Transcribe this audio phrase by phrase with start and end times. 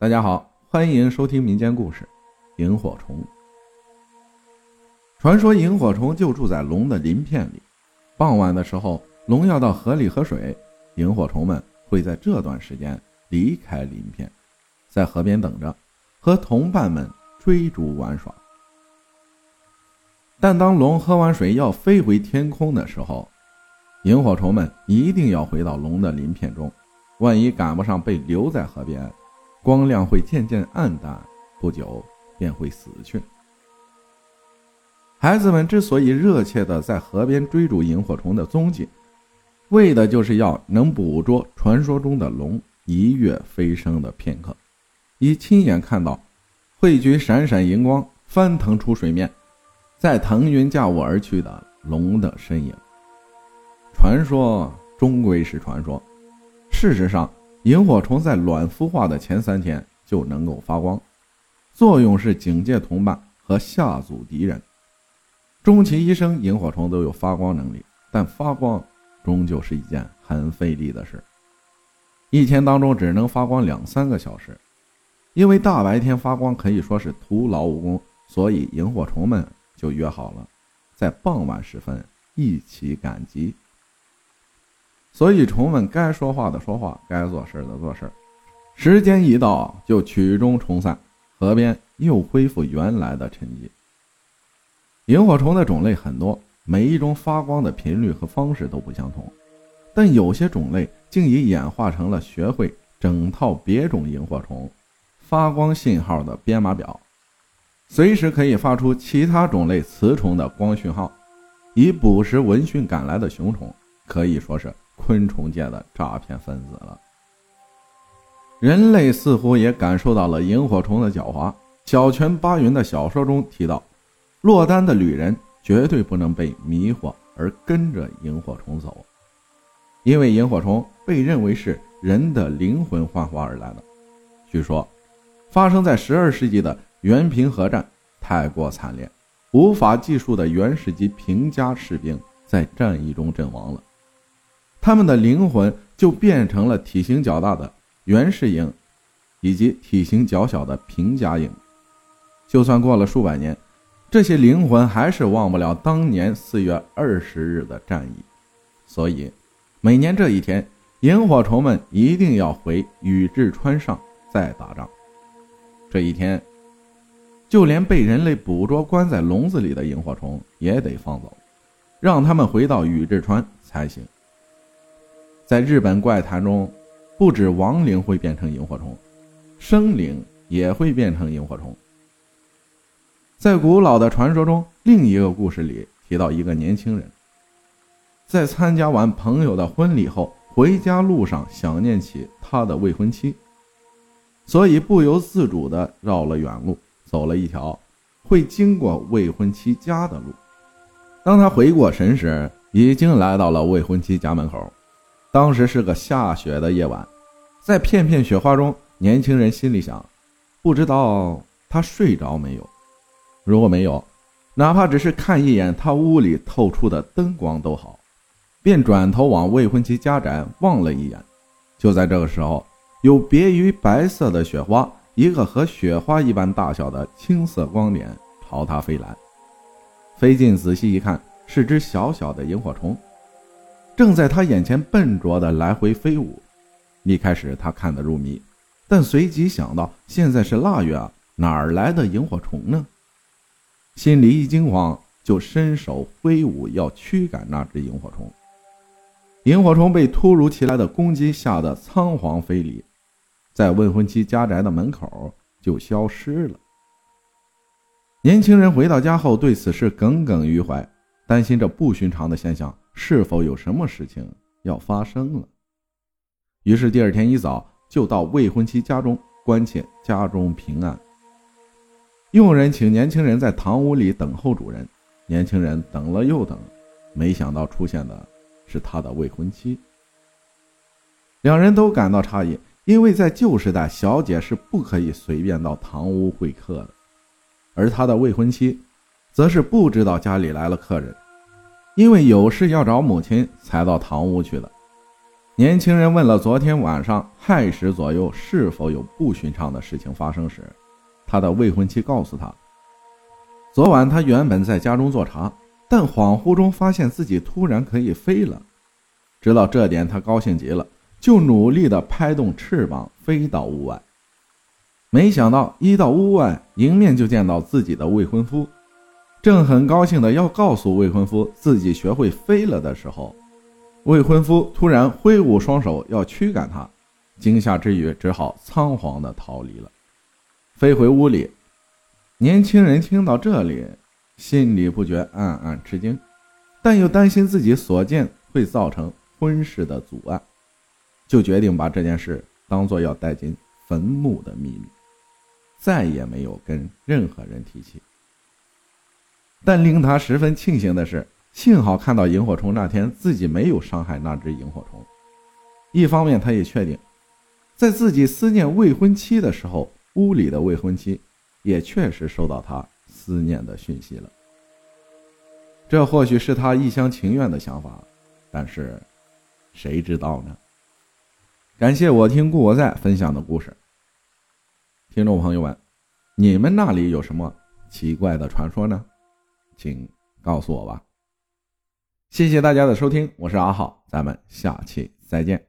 [0.00, 2.04] 大家好，欢迎收听民间故事
[2.62, 3.16] 《萤火虫》。
[5.18, 7.60] 传说萤火虫就住在龙的鳞片里，
[8.16, 10.56] 傍晚的时候，龙要到河里喝水，
[10.94, 12.96] 萤火虫们会在这段时间
[13.28, 14.30] 离开鳞片，
[14.88, 15.74] 在河边等着，
[16.20, 17.10] 和同伴们
[17.40, 18.32] 追逐玩耍。
[20.38, 23.28] 但当龙喝完水要飞回天空的时候，
[24.04, 26.70] 萤火虫们一定要回到龙的鳞片中，
[27.18, 29.12] 万一赶不上，被留在河边。
[29.62, 31.20] 光亮会渐渐暗淡，
[31.60, 32.04] 不久
[32.38, 33.20] 便会死去。
[35.18, 38.88] 孩子们之所以热切地在河边追逐萤火虫的踪迹，
[39.70, 44.56] 为的就是要能捕捉传说中的龙一跃飞升的片刻，
[45.18, 46.18] 以亲眼看到
[46.78, 49.28] 汇聚闪闪荧光、翻腾出水面，
[49.98, 52.72] 在腾云驾雾而去的龙的身影。
[53.92, 56.00] 传说终归是传说，
[56.70, 57.28] 事实上。
[57.64, 61.00] 萤火虫在卵孵化的前三天就能够发光，
[61.72, 64.60] 作用是警戒同伴和吓阻敌人。
[65.62, 68.82] 终其一生，萤火虫都有发光能力，但发光
[69.24, 71.22] 终究是一件很费力的事，
[72.30, 74.58] 一天当中只能发光两三个小时。
[75.34, 80.48] 因为大白天发光可以说是徒劳无功，所以萤火虫们就约好了，
[80.94, 82.02] 在傍晚时分
[82.34, 83.54] 一起赶集。
[85.18, 88.08] 所以，虫们该说话的说话，该做事的做事。
[88.76, 90.96] 时间一到，就曲终虫散，
[91.40, 93.68] 河边又恢复原来的沉寂。
[95.06, 99.28] 萤火虫的种类很多，每一种发光的频率和方式都不相同，
[99.92, 104.70] 但有些种类竟已演化成了学会整套别种萤火虫
[105.18, 107.00] 发光信号的编码表，
[107.88, 111.10] 随时可以发出其他种类雌虫的光讯号，
[111.74, 113.74] 以捕食闻讯赶来的雄虫，
[114.06, 114.72] 可以说是。
[114.98, 117.00] 昆虫界的诈骗分子了。
[118.60, 121.54] 人类似乎也感受到了萤火虫的狡猾。
[121.84, 123.82] 小泉八云的小说中提到，
[124.42, 128.94] 落单的旅人绝对不能被迷惑而跟着萤火虫走，
[130.02, 133.82] 因为萤火虫被认为是人的灵魂幻化而来的。
[134.50, 134.86] 据说，
[135.50, 137.88] 发生在十二世纪的原平和战
[138.20, 139.10] 太过惨烈，
[139.52, 143.82] 无法计数的原始级平家士兵在战役中阵亡了。
[144.80, 147.70] 他们的灵魂就变成了体型较大的
[148.04, 148.72] 原始鹰，
[149.40, 151.50] 以及体型较小的平家鹰。
[152.46, 153.56] 就算过了数百年，
[154.10, 158.22] 这些灵魂还是忘不了当年四月二十日的战役。
[158.86, 159.30] 所以，
[159.80, 160.66] 每年这一天，
[161.00, 164.00] 萤火虫们一定要回宇治川上
[164.32, 164.88] 再打仗。
[165.90, 166.40] 这一天，
[167.48, 171.36] 就连被人类捕捉关在笼子里的萤火虫也得放走，
[172.00, 174.02] 让他们回到宇治川才行。
[175.48, 176.70] 在日本怪谈中，
[177.16, 178.94] 不止亡灵会变成萤火虫，
[179.58, 181.74] 生灵也会变成萤火虫。
[183.38, 187.10] 在古老的传说中，另一个故事里提到一个年轻人，
[188.26, 193.34] 在参加完朋友的婚礼后，回家路上想念起他的未婚妻，
[194.44, 196.76] 所以不由自主地绕了远路，
[197.06, 197.78] 走了一条
[198.22, 200.26] 会经过未婚妻家的路。
[201.24, 204.70] 当他回过神时，已经来到了未婚妻家门口。
[205.30, 207.06] 当时是个下雪的夜晚，
[207.62, 210.04] 在片片雪花中，年轻人心里想：
[210.62, 212.68] 不知道他睡着没有？
[213.44, 214.02] 如果没有，
[214.54, 217.98] 哪怕只是看一眼他屋里透出的灯光都好。
[218.60, 221.18] 便转头往未婚妻家宅望了一眼。
[221.78, 222.66] 就在这个时候，
[223.02, 228.10] 有别于白色的雪花，一个和雪花一般大小的青色光点
[228.48, 229.16] 朝他飞来。
[230.16, 232.96] 飞近仔细一看，是只小小的萤火虫。
[233.98, 236.40] 正在他眼前笨拙地来回飞舞，
[237.02, 238.40] 一开始他看得入迷，
[238.86, 242.86] 但随即想到现在是腊月啊，哪儿来的萤火虫呢？
[243.96, 248.32] 心里一惊慌，就伸手挥舞要驱赶那只萤火虫。
[249.46, 252.84] 萤火虫被突如其来的攻击吓得仓皇飞离，
[253.52, 256.56] 在未婚妻家宅的门口就消失了。
[258.22, 260.88] 年轻人回到家后，对此事耿耿于怀，
[261.28, 262.74] 担心这不寻常的现象。
[262.94, 264.26] 是否有什么事情
[264.62, 265.48] 要发生了？
[266.64, 270.98] 于是第二天一早就到未婚妻家中关切家中平安。
[272.32, 274.88] 佣人请年轻人在堂屋里等候主人。
[275.26, 276.58] 年轻人等了又等，
[277.12, 278.26] 没想到出现的
[278.66, 279.78] 是他的未婚妻。
[281.42, 286.88] 两人都感到诧异，因为在旧时代，小姐是不可以随便到堂屋会客的，
[287.74, 288.80] 而他的未婚妻，
[289.38, 291.14] 则是不知道家里来了客人。
[291.94, 294.68] 因为有事要找母亲，才到堂屋去的。
[295.54, 300.64] 年轻人问了昨天晚上亥时左右是否有不寻常的事情发生时，
[301.24, 302.52] 他的未婚妻告诉他，
[303.72, 305.52] 昨晚他原本在家中做茶，
[305.88, 308.60] 但恍惚中发现自己突然可以飞了。
[309.40, 310.84] 知道这点，他高兴极了，
[311.20, 314.02] 就努力地拍动翅膀飞到屋外。
[315.10, 318.66] 没想到一到屋外，迎面就见到自己的未婚夫，
[319.40, 323.34] 正很高兴的要告诉未婚夫自己学会飞了的时候。
[324.04, 326.88] 未婚夫突然挥舞双手要驱赶他，
[327.38, 329.90] 惊吓之余只好仓皇地逃离了，
[330.74, 331.50] 飞回屋里。
[332.38, 333.84] 年轻人听到这里，
[334.36, 336.18] 心里不觉暗暗吃惊，
[336.82, 340.40] 但又担心自己所见会造成婚事的阻碍，
[341.26, 343.54] 就决定把这件事当做要带进
[343.86, 344.86] 坟墓的秘密，
[345.78, 348.00] 再也没有跟任何人提起。
[349.64, 351.26] 但令他十分庆幸的是。
[351.50, 355.04] 幸好看到萤火虫那天，自己没有伤害那只萤火虫。
[355.90, 356.96] 一方面，他也确定，
[357.74, 361.20] 在自己思念未婚妻的时候，屋里的未婚妻
[361.62, 364.30] 也确实收到他思念的讯息了。
[365.88, 367.98] 这或许是他一厢情愿的想法，
[368.52, 369.00] 但是
[369.72, 370.56] 谁知道呢？
[371.76, 373.74] 感谢我听故我在分享的故事。
[375.12, 375.76] 听众朋友们，
[376.36, 377.52] 你们那里有什么
[377.90, 379.04] 奇怪的传说呢？
[379.78, 380.06] 请
[380.42, 381.00] 告诉我吧。
[382.30, 385.67] 谢谢大家的收听，我是阿浩，咱们下期再见。